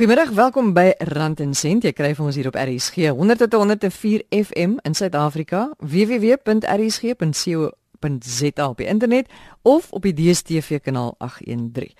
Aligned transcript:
Goeiemiddag, 0.00 0.32
welkom 0.32 0.72
by 0.72 0.94
Rand 0.96 1.40
en 1.44 1.50
Sent. 1.52 1.84
Jy 1.84 1.90
kry 1.92 2.14
van 2.16 2.30
ons 2.30 2.36
hier 2.38 2.46
op 2.48 2.56
RSG 2.56 3.10
100 3.12 3.36
tot 3.42 3.52
104 3.60 4.22
FM 4.32 4.78
in 4.88 4.96
Suid-Afrika, 4.96 5.76
www.rsg.co.za 5.76 7.68
op 8.64 8.80
die 8.80 8.88
internet 8.88 9.28
of 9.60 9.92
op 9.92 10.08
die 10.08 10.14
DStv 10.16 10.80
kanaal 10.80 11.12
813. 11.20 11.92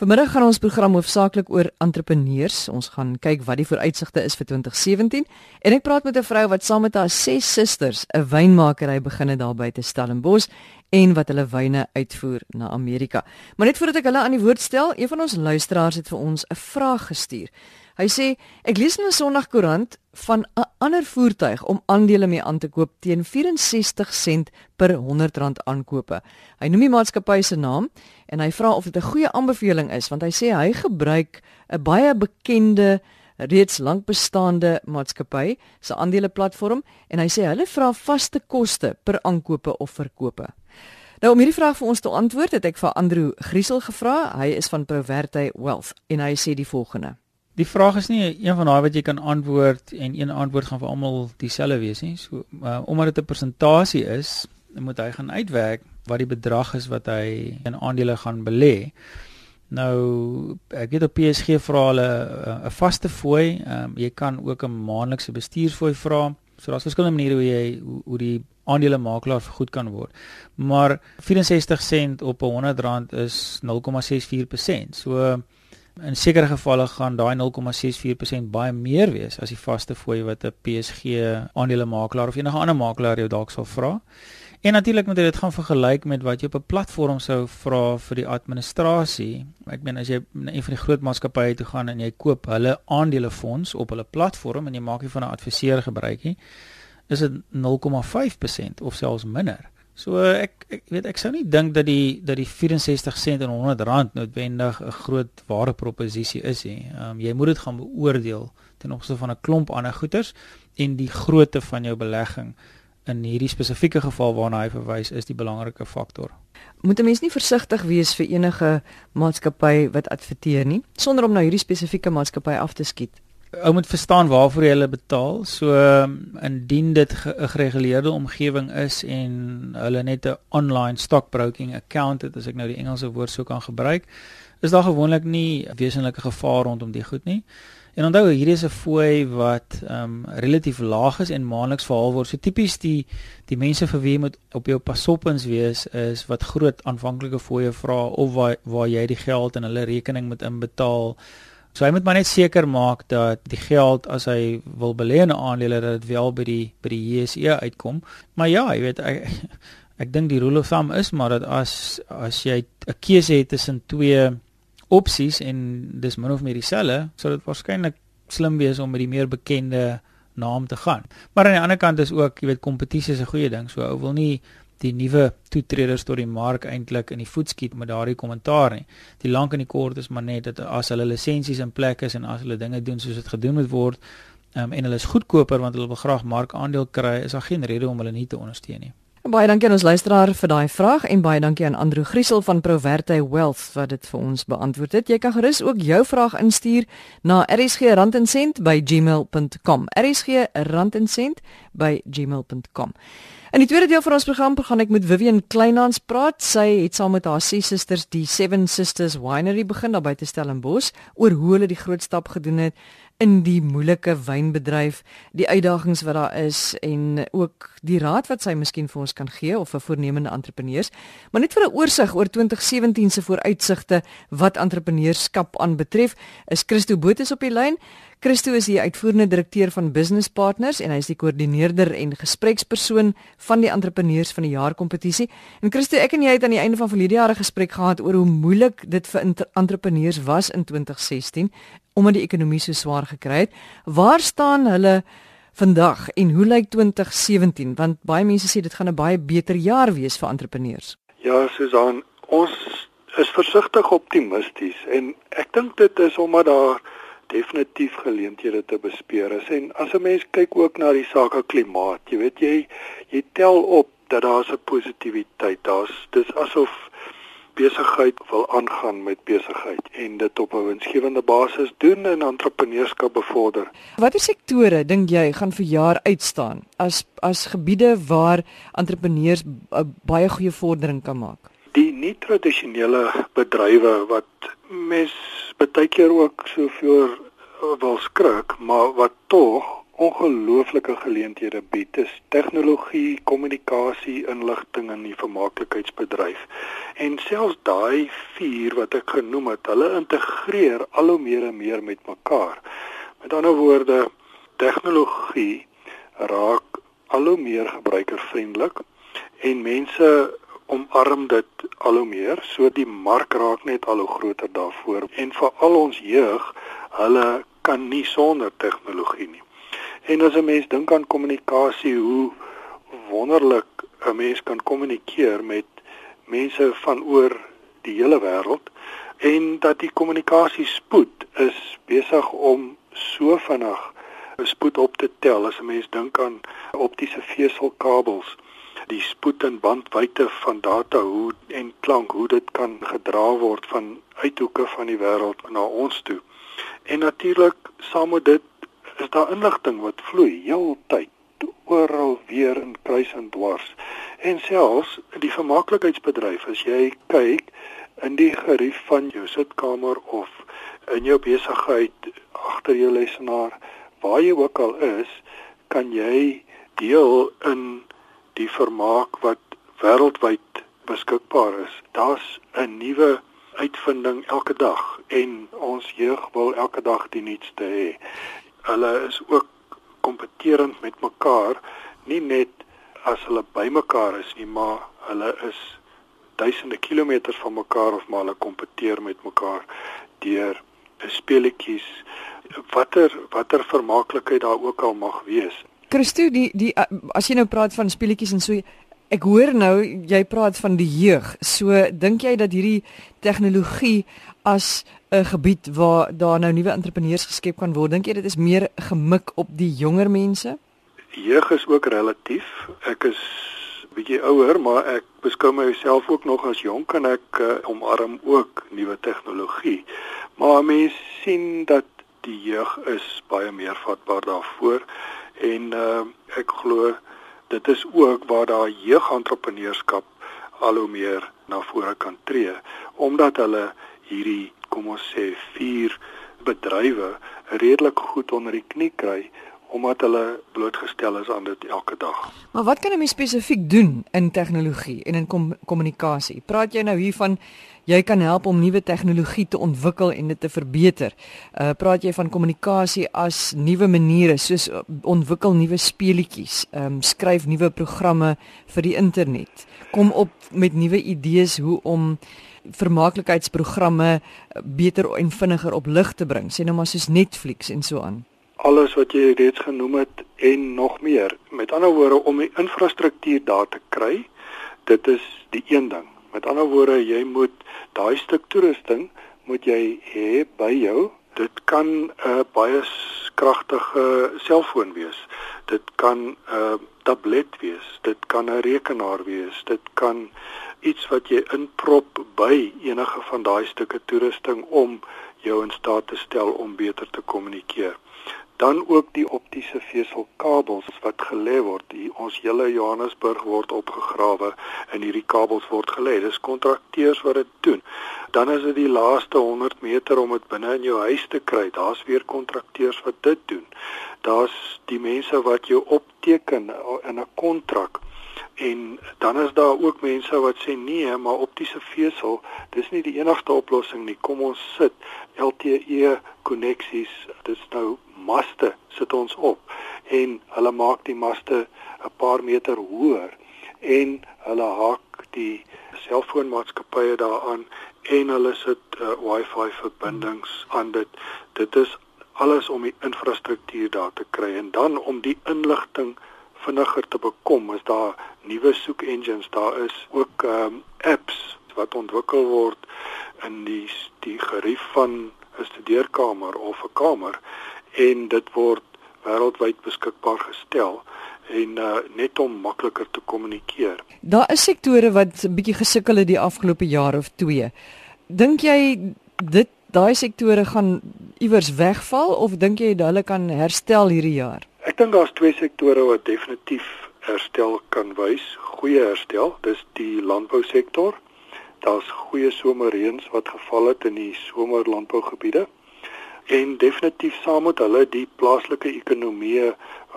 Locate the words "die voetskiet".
177.22-177.74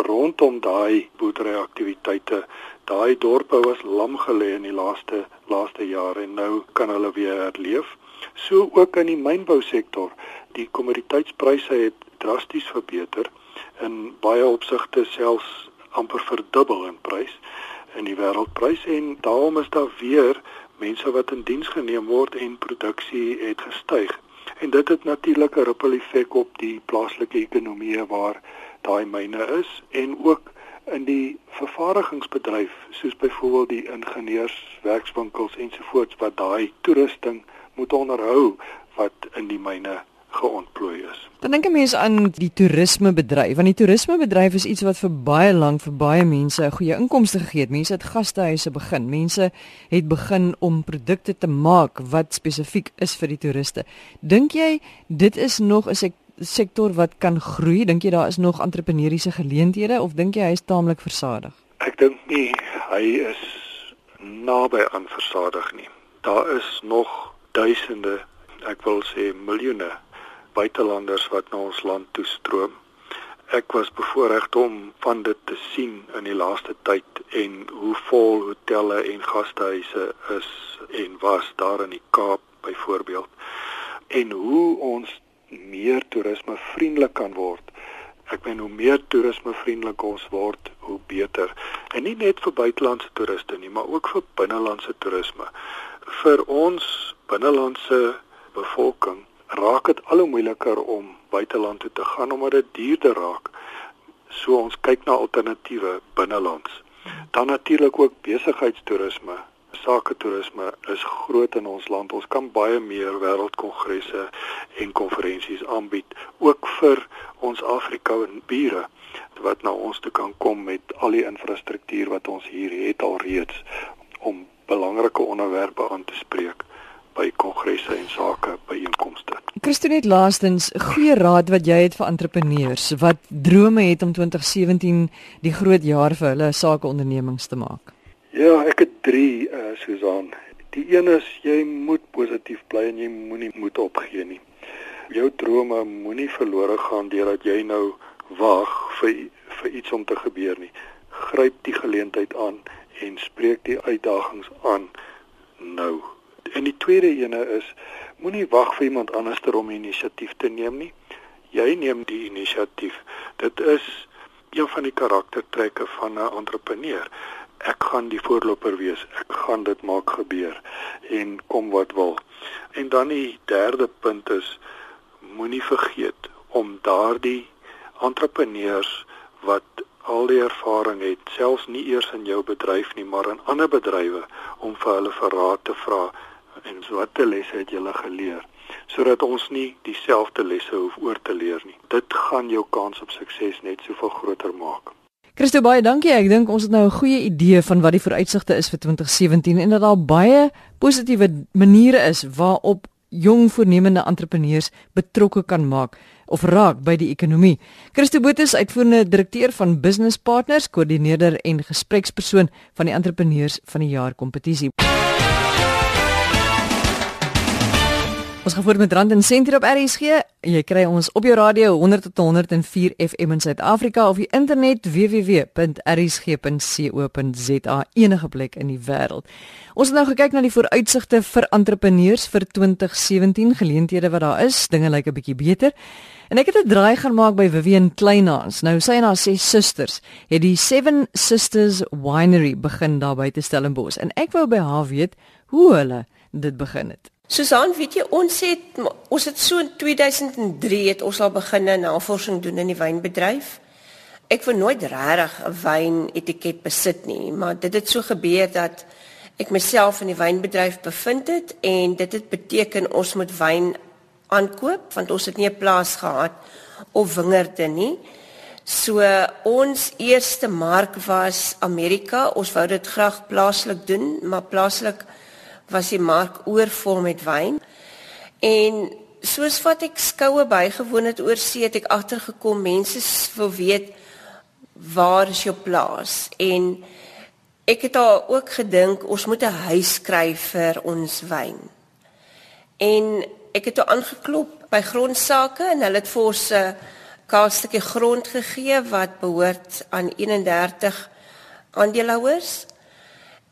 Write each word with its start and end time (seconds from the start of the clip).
rondom 0.08 0.60
daai 0.60 1.10
boerderyaktiwiteite. 1.18 2.46
Daai 2.90 3.18
dorpe 3.18 3.60
was 3.68 3.84
lam 3.84 4.18
gelê 4.18 4.56
in 4.56 4.66
die 4.68 4.74
laaste 4.74 5.26
laaste 5.48 5.88
jare 5.88 6.24
en 6.24 6.34
nou 6.34 6.64
kan 6.74 6.90
hulle 6.90 7.12
weer 7.14 7.38
herleef. 7.42 7.98
So 8.34 8.70
ook 8.74 8.96
in 8.96 9.12
die 9.12 9.18
mynbousektor. 9.18 10.12
Die 10.58 10.68
kommoditeitspryse 10.72 11.74
het 11.74 12.10
drasties 12.18 12.68
verbeter 12.74 13.30
in 13.82 14.16
baie 14.20 14.46
opsigte 14.46 15.06
selfs 15.06 15.70
amper 15.90 16.24
verdubbel 16.28 16.86
in 16.86 16.98
prys 17.02 17.40
in 17.96 18.08
die 18.10 18.18
wêreldprys 18.20 18.84
en 18.92 19.16
daarom 19.24 19.58
is 19.62 19.70
daar 19.70 19.92
weer 20.00 20.42
mense 20.84 21.12
wat 21.16 21.32
in 21.32 21.44
diens 21.48 21.68
geneem 21.72 22.10
word 22.12 22.36
en 22.36 22.58
produksie 22.58 23.38
het 23.40 23.62
gestyg. 23.62 24.12
En 24.60 24.70
dit 24.70 24.88
het 24.88 25.04
natuurlik 25.04 25.56
'n 25.56 25.64
ripple 25.64 25.96
effek 25.96 26.34
op 26.34 26.58
die 26.58 26.82
plaaslike 26.86 27.38
ekonomie 27.38 28.06
waar 28.06 28.42
daai 28.82 29.06
myne 29.06 29.46
is 29.60 29.84
en 29.90 30.18
ook 30.24 30.52
in 30.84 31.04
die 31.04 31.40
vervaardigingsbedryf 31.48 32.72
soos 32.90 33.16
byvoorbeeld 33.16 33.70
die 33.70 33.92
ingenieurswerkswinkels 33.92 35.58
ensovoorts 35.58 36.16
wat 36.16 36.38
daai 36.38 36.74
toerusting 36.82 37.44
moet 37.74 37.94
onderhou 37.94 38.56
wat 38.96 39.28
in 39.34 39.48
die 39.48 39.60
myne 39.60 40.04
geontplooi 40.36 41.00
is. 41.12 41.22
Dan 41.40 41.52
dink 41.52 41.66
'n 41.66 41.72
mens 41.72 41.96
aan 41.96 42.30
die 42.30 42.52
toerismebedryf, 42.54 43.56
want 43.56 43.68
die 43.68 43.80
toerismebedryf 43.82 44.54
is 44.54 44.66
iets 44.66 44.82
wat 44.82 44.98
vir 44.98 45.12
baie 45.24 45.54
lank 45.54 45.82
vir 45.82 45.94
baie 45.94 46.26
mense 46.26 46.64
'n 46.64 46.72
goeie 46.72 46.96
inkomste 46.96 47.40
gegee 47.40 47.62
het. 47.62 47.70
Mense 47.70 47.94
het 47.94 48.04
gastehuise 48.04 48.72
begin. 48.72 49.10
Mense 49.10 49.52
het 49.90 50.08
begin 50.08 50.56
om 50.60 50.84
produkte 50.84 51.38
te 51.38 51.48
maak 51.48 52.00
wat 52.00 52.34
spesifiek 52.34 52.92
is 52.96 53.16
vir 53.16 53.28
die 53.28 53.38
toeriste. 53.38 53.84
Dink 54.20 54.52
jy 54.52 54.80
dit 55.08 55.38
is 55.38 55.60
nog 55.60 55.88
'n 55.88 56.14
sektor 56.40 56.94
wat 56.94 57.12
kan 57.18 57.40
groei? 57.40 57.86
Dink 57.86 58.04
jy 58.04 58.10
daar 58.10 58.28
is 58.28 58.38
nog 58.38 58.62
entrepreneursiese 58.62 59.32
geleenthede 59.32 60.02
of 60.02 60.14
dink 60.14 60.36
jy 60.36 60.42
hy 60.42 60.52
is 60.52 60.66
taamlik 60.66 61.02
versadig? 61.02 61.54
Ek 61.78 61.98
dink 61.98 62.18
nie 62.28 62.52
hy 62.90 63.30
is 63.30 63.42
naby 64.20 64.86
aan 64.92 65.06
versadig 65.08 65.74
nie. 65.76 65.90
Daar 66.22 66.56
is 66.56 66.82
nog 66.84 67.34
duisende, 67.52 68.20
ek 68.66 68.82
wil 68.84 69.04
sê 69.04 69.34
miljoene 69.46 69.92
buitelanders 70.56 71.28
wat 71.34 71.52
na 71.52 71.58
ons 71.68 71.84
land 71.84 72.08
toestroom. 72.18 72.74
Ek 73.58 73.76
was 73.78 73.92
bevoorreg 73.94 74.48
om 74.58 74.78
van 75.04 75.22
dit 75.28 75.38
te 75.50 75.58
sien 75.74 76.00
in 76.18 76.26
die 76.28 76.36
laaste 76.36 76.76
tyd 76.88 77.22
en 77.42 77.60
hoe 77.72 77.94
vol 78.08 78.42
hotelle 78.48 79.02
en 79.12 79.22
gastehuise 79.24 80.08
is 80.38 80.50
en 81.04 81.20
was 81.22 81.52
daar 81.62 81.84
in 81.86 81.94
die 81.94 82.02
Kaap 82.18 82.42
byvoorbeeld 82.66 83.30
en 84.08 84.32
hoe 84.32 84.80
ons 84.80 85.20
meer 85.50 86.08
toerisme 86.10 86.56
vriendelik 86.72 87.14
kan 87.20 87.34
word. 87.34 87.62
Ek 88.34 88.48
meen 88.48 88.64
hoe 88.64 88.72
meer 88.72 89.04
toerisme 89.14 89.54
vriendelik 89.62 90.02
ons 90.04 90.26
word, 90.34 90.72
hoe 90.88 90.98
beter. 91.12 91.52
En 91.94 92.08
nie 92.08 92.16
net 92.18 92.42
vir 92.42 92.56
buitelandse 92.58 93.12
toeriste 93.14 93.60
nie, 93.62 93.70
maar 93.70 93.88
ook 93.92 94.10
vir 94.14 94.26
binnelandse 94.42 94.96
toerisme. 95.04 95.46
Vir 96.24 96.42
ons 96.50 96.88
binnelandse 97.30 98.02
bevolking 98.58 99.22
raak 99.48 99.86
dit 99.86 100.06
al 100.06 100.18
hoe 100.18 100.28
moeiliker 100.28 100.82
om 100.82 101.16
buiteland 101.30 101.80
toe 101.80 101.90
te 101.94 102.06
gaan 102.06 102.32
omdat 102.32 102.52
dit 102.52 102.66
duurder 102.72 103.14
raak. 103.14 103.50
So 104.30 104.58
ons 104.58 104.78
kyk 104.82 105.06
na 105.06 105.12
alternatiewe 105.12 106.02
binnelands. 106.14 106.84
Dan 107.32 107.48
natuurlik 107.48 108.00
ook 108.00 108.14
besigheidstoerisme. 108.22 109.38
Sake 109.72 110.18
toerisme 110.18 110.74
is 110.88 111.04
groot 111.04 111.56
in 111.56 111.66
ons 111.66 111.88
land. 111.88 112.14
Ons 112.14 112.28
kan 112.28 112.52
baie 112.52 112.80
meer 112.80 113.20
wêreldkongresse 113.20 114.30
en 114.78 114.92
konferensies 114.92 115.66
aanbied 115.66 116.16
ook 116.38 116.68
vir 116.80 117.08
ons 117.40 117.64
Afrika 117.64 118.14
en 118.14 118.42
bure 118.46 118.88
wat 119.42 119.62
na 119.62 119.72
ons 119.72 120.00
toe 120.00 120.12
kan 120.12 120.34
kom 120.38 120.64
met 120.64 120.96
al 120.98 121.12
die 121.12 121.26
infrastruktuur 121.26 122.10
wat 122.10 122.28
ons 122.28 122.48
hier 122.50 122.72
het 122.88 123.04
alreeds 123.04 123.64
om 124.20 124.46
belangrike 124.66 125.22
onderwerpe 125.22 125.90
aan 125.90 126.04
te 126.04 126.16
spreek 126.16 126.66
by 127.16 127.32
kongresse 127.42 127.96
en 127.96 128.08
sake 128.12 128.58
byeenkomste. 128.70 129.40
Christo 129.62 129.88
net 129.88 130.06
laastens, 130.06 130.70
goeie 130.92 131.16
raad 131.16 131.50
wat 131.54 131.68
jy 131.68 131.78
het 131.86 131.96
vir 131.98 132.08
entrepreneurs 132.08 132.92
wat 133.02 133.22
drome 133.30 133.88
het 133.88 134.04
om 134.04 134.12
2017 134.14 135.06
die 135.46 135.54
groot 135.56 135.84
jaar 135.84 136.16
vir 136.20 136.34
hulle 136.34 136.52
sakeondernemings 136.54 137.48
te 137.48 137.60
maak. 137.60 137.94
Ja, 138.36 138.66
ek 138.68 138.84
het 138.84 138.98
3 139.08 139.28
uh 139.48 139.72
Susan. 139.80 140.34
Die 140.76 140.84
een 140.92 141.08
is 141.08 141.28
jy 141.44 141.62
moet 141.64 142.04
positief 142.12 142.60
bly 142.68 142.90
en 142.90 142.98
jy 143.00 143.08
moenie 143.08 143.52
moed 143.56 143.78
opgee 143.80 144.26
nie. 144.28 144.42
Jou 145.16 145.30
drome 145.40 145.84
moenie 145.88 146.28
verlore 146.30 146.76
gaan 146.90 147.08
deurdat 147.14 147.48
jy 147.48 147.62
nou 147.64 147.94
wag 148.40 148.74
vir 149.00 149.30
vir 149.62 149.78
iets 149.80 149.96
om 149.96 150.04
te 150.04 150.18
gebeur 150.20 150.60
nie. 150.60 150.72
Gryp 151.10 151.62
die 151.64 151.78
geleentheid 151.78 152.36
aan 152.36 152.60
en 153.08 153.16
spreek 153.24 153.64
die 153.64 153.80
uitdagings 153.88 154.52
aan 154.64 154.90
nou. 155.60 156.15
En 156.56 156.64
die 156.64 156.76
tweede 156.78 157.10
ene 157.12 157.42
is 157.60 157.66
moenie 158.24 158.46
wag 158.48 158.70
vir 158.76 158.86
iemand 158.88 159.12
anders 159.12 159.42
om 159.52 159.70
inisiatief 159.76 160.34
te 160.38 160.48
neem 160.48 160.78
nie. 160.78 160.94
Jy 161.52 161.74
neem 161.82 162.04
die 162.08 162.22
inisiatief. 162.30 162.96
Dit 163.44 163.60
is 163.60 164.08
een 164.56 164.68
van 164.72 164.86
die 164.88 164.94
karaktertrekke 165.02 165.88
van 165.98 166.14
'n 166.14 166.32
entrepreneur. 166.42 167.10
Ek 167.58 167.84
gaan 167.84 168.08
die 168.08 168.22
voorloper 168.22 168.78
wees. 168.78 169.08
Ek 169.20 169.36
gaan 169.44 169.64
dit 169.64 169.82
maak 169.82 170.10
gebeur 170.10 170.62
en 171.10 171.40
kom 171.48 171.70
wat 171.70 171.92
wil. 171.92 172.16
En 172.72 172.90
dan 172.90 173.08
die 173.08 173.40
derde 173.46 173.90
punt 174.00 174.30
is 174.30 174.60
moenie 175.20 175.64
vergeet 175.64 176.30
om 176.48 176.80
daardie 176.82 177.50
entrepreneurs 178.02 179.06
wat 179.40 179.84
al 180.02 180.28
die 180.28 180.40
ervaring 180.42 181.02
het, 181.02 181.20
selfs 181.32 181.68
nie 181.68 181.84
eers 181.86 182.12
in 182.14 182.26
jou 182.26 182.44
bedryf 182.44 182.96
nie, 182.96 183.06
maar 183.06 183.28
in 183.30 183.42
ander 183.44 183.68
bedrywe 183.68 184.24
om 184.58 184.76
vir 184.76 184.94
hulle 184.94 185.12
verraad 185.12 185.64
te 185.64 185.74
vra 185.74 186.12
en 186.66 186.84
watter 186.90 187.28
lesse 187.28 187.58
het 187.58 187.70
julle 187.70 187.94
geleer 187.94 188.44
sodat 188.88 189.24
ons 189.24 189.50
nie 189.50 189.76
dieselfde 189.86 190.44
lesse 190.44 190.76
hoef 190.76 190.98
oor 191.02 191.18
te 191.22 191.34
leer 191.34 191.62
nie. 191.66 191.78
Dit 191.94 192.14
gaan 192.28 192.50
jou 192.50 192.66
kans 192.70 193.02
op 193.02 193.12
sukses 193.14 193.62
net 193.64 193.82
soveel 193.86 194.10
groter 194.10 194.54
maak. 194.58 194.94
Christo 195.36 195.62
baie 195.62 195.82
dankie. 195.84 196.14
Ek 196.16 196.30
dink 196.32 196.50
ons 196.50 196.64
het 196.64 196.72
nou 196.72 196.86
'n 196.86 196.98
goeie 197.00 197.20
idee 197.28 197.62
van 197.62 197.82
wat 197.82 197.92
die 197.92 198.02
vooruitsigte 198.02 198.56
is 198.56 198.70
vir 198.70 198.80
2017 198.80 199.60
en 199.60 199.70
dat 199.70 199.82
daar 199.82 199.98
baie 199.98 200.52
positiewe 200.80 201.46
maniere 201.52 202.00
is 202.08 202.24
waarop 202.24 202.88
jong 203.10 203.52
voornemende 203.52 204.04
entrepreneurs 204.06 204.72
betrokke 204.94 205.44
kan 205.44 205.68
maak 205.68 205.98
of 206.26 206.42
raak 206.44 206.82
by 206.84 206.96
die 206.96 207.10
ekonomie. 207.10 207.60
Christo 207.94 208.20
Botus, 208.20 208.56
uitvoerende 208.56 209.08
direkteur 209.08 209.52
van 209.52 209.80
Business 209.82 210.18
Partners, 210.18 210.70
koördineerder 210.70 211.40
en 211.42 211.64
gesprekspersoon 211.64 212.50
van 212.74 212.86
die 212.86 212.96
entrepreneurs 212.96 213.60
van 213.64 213.82
die 213.82 213.90
jaar 213.90 214.14
kompetisie. 214.14 214.72
Ons 218.46 218.54
gaan 218.54 218.62
voort 218.64 218.78
met 218.78 218.94
Rand 218.94 219.10
en 219.12 219.24
Sentrum 219.26 219.58
op 219.58 219.64
RSG. 219.66 220.02
Jy 220.46 220.60
kry 220.70 220.84
ons 220.86 221.08
op 221.18 221.26
jou 221.26 221.34
radio 221.34 221.72
100 221.82 222.04
tot 222.06 222.18
104 222.22 222.94
FM 223.02 223.32
in 223.34 223.40
Suid-Afrika 223.42 224.06
of 224.06 224.20
die 224.22 224.28
internet 224.38 224.86
www.rsg.co.za 224.86 225.78
enige 227.94 228.30
plek 228.30 228.54
in 228.62 228.68
die 228.70 228.78
wêreld. 228.86 229.26
Ons 229.74 229.90
het 229.90 229.98
nou 229.98 230.06
gekyk 230.12 230.38
na 230.38 230.46
die 230.46 230.54
vooruitsigte 230.54 231.26
vir 231.26 231.50
entrepreneurs 231.58 232.28
vir 232.30 232.46
2017, 232.46 233.58
geleenthede 233.64 234.14
wat 234.14 234.22
daar 234.22 234.46
is, 234.46 234.70
dinge 234.70 234.94
lyk 234.94 235.10
'n 235.10 235.18
bietjie 235.18 235.36
beter. 235.42 235.74
En 236.30 236.38
ek 236.38 236.46
het 236.54 236.56
'n 236.62 236.70
draai 236.70 236.96
gaan 237.02 237.16
maak 237.18 237.36
by 237.36 237.50
Vivian 237.50 237.94
Kleinhans. 237.96 238.62
Nou 238.62 238.80
sy 238.80 238.92
en 239.02 239.04
haar 239.04 239.18
ses 239.18 239.50
susters 239.50 240.02
het 240.30 240.42
die 240.42 240.56
Seven 240.56 241.08
Sisters 241.14 241.82
Winery 241.90 242.54
begin 242.60 243.00
daar 243.00 243.16
by 243.16 243.32
te 243.32 243.42
Stellenbosch 243.42 243.98
en 243.98 244.12
ek 244.16 244.32
wou 244.32 244.48
by 244.48 244.58
haar 244.58 244.86
weet 244.86 245.16
hoe 245.46 245.74
hulle 245.74 246.06
dit 246.32 246.58
begin 246.58 246.90
het. 246.90 247.15
Susan, 247.28 247.74
weet 247.74 247.96
jy 247.98 248.04
ons 248.14 248.40
het 248.46 248.82
ons 249.10 249.26
het 249.26 249.40
so 249.42 249.58
in 249.58 249.72
2003 249.82 250.82
het 250.92 251.02
ons 251.02 251.22
al 251.26 251.32
begin 251.34 251.72
navorsing 251.82 252.42
doen 252.44 252.62
in 252.62 252.70
die 252.70 252.78
wynbedryf. 252.78 253.60
Ek 254.30 254.46
wou 254.46 254.54
nooit 254.58 254.82
regtig 254.82 255.34
'n 255.46 255.56
wynetiket 255.64 256.62
besit 256.62 257.06
nie, 257.06 257.32
maar 257.32 257.56
dit 257.60 257.74
het 257.74 257.90
so 257.90 258.02
gebeur 258.02 258.52
dat 258.52 258.86
ek 259.38 259.50
myself 259.50 260.02
in 260.02 260.08
die 260.08 260.22
wynbedryf 260.22 260.82
bevind 260.82 261.28
het 261.28 261.56
en 261.62 261.96
dit 261.96 262.12
het 262.12 262.30
beteken 262.30 262.94
ons 262.94 263.14
moet 263.14 263.38
wyn 263.38 263.76
aankoop 264.28 264.94
want 264.94 265.12
ons 265.12 265.26
het 265.26 265.38
nie 265.38 265.50
'n 265.50 265.58
plaas 265.58 265.96
gehad 265.96 266.32
of 266.92 267.16
wingerde 267.16 267.68
nie. 267.68 267.98
So 268.64 269.02
ons 269.44 269.94
eerste 269.98 270.48
mark 270.48 270.96
was 271.06 271.56
Amerika. 271.60 272.28
Ons 272.28 272.52
wou 272.52 272.68
dit 272.68 272.88
graag 272.88 273.28
plaaslik 273.28 273.88
doen, 273.88 274.20
maar 274.22 274.42
plaaslik 274.42 275.06
was 275.70 275.90
die 275.90 276.00
mark 276.00 276.42
oorvol 276.46 277.02
met 277.02 277.24
wyn. 277.24 277.60
En 278.40 278.90
soos 279.26 279.62
wat 279.66 279.86
ek 279.88 279.98
skoue 280.02 280.46
bygewoon 280.46 281.10
het 281.12 281.22
oor 281.24 281.38
see, 281.38 281.64
het 281.66 281.76
ek 281.76 281.90
agtergekom 281.94 282.62
mense 282.62 283.02
wil 283.36 283.52
weet 283.52 283.94
waar 284.96 285.30
is 285.32 285.44
jou 285.44 285.56
plaas? 285.56 286.28
En 286.38 286.84
ek 287.66 287.88
het 287.88 287.94
daar 287.94 288.28
ook 288.30 288.50
gedink 288.60 289.08
ons 289.10 289.26
moet 289.26 289.44
'n 289.44 289.62
huis 289.72 289.94
skry 289.94 290.36
vir 290.36 290.82
ons 290.84 291.22
wyn. 291.22 291.58
En 292.78 293.26
ek 293.54 293.66
het 293.66 293.76
toe 293.76 293.86
aangeklop 293.86 294.70
by 294.70 294.82
grondsake 294.82 295.64
en 295.72 295.82
hulle 295.82 296.02
het 296.02 296.08
vir 296.08 296.24
ons 296.24 296.52
'n 296.52 296.76
kaalstukkie 297.26 297.82
grond 297.82 298.28
gegee 298.28 298.82
wat 298.82 299.20
behoort 299.20 299.86
aan 299.90 300.10
31 300.18 301.10
aandeelhouers. 301.72 302.66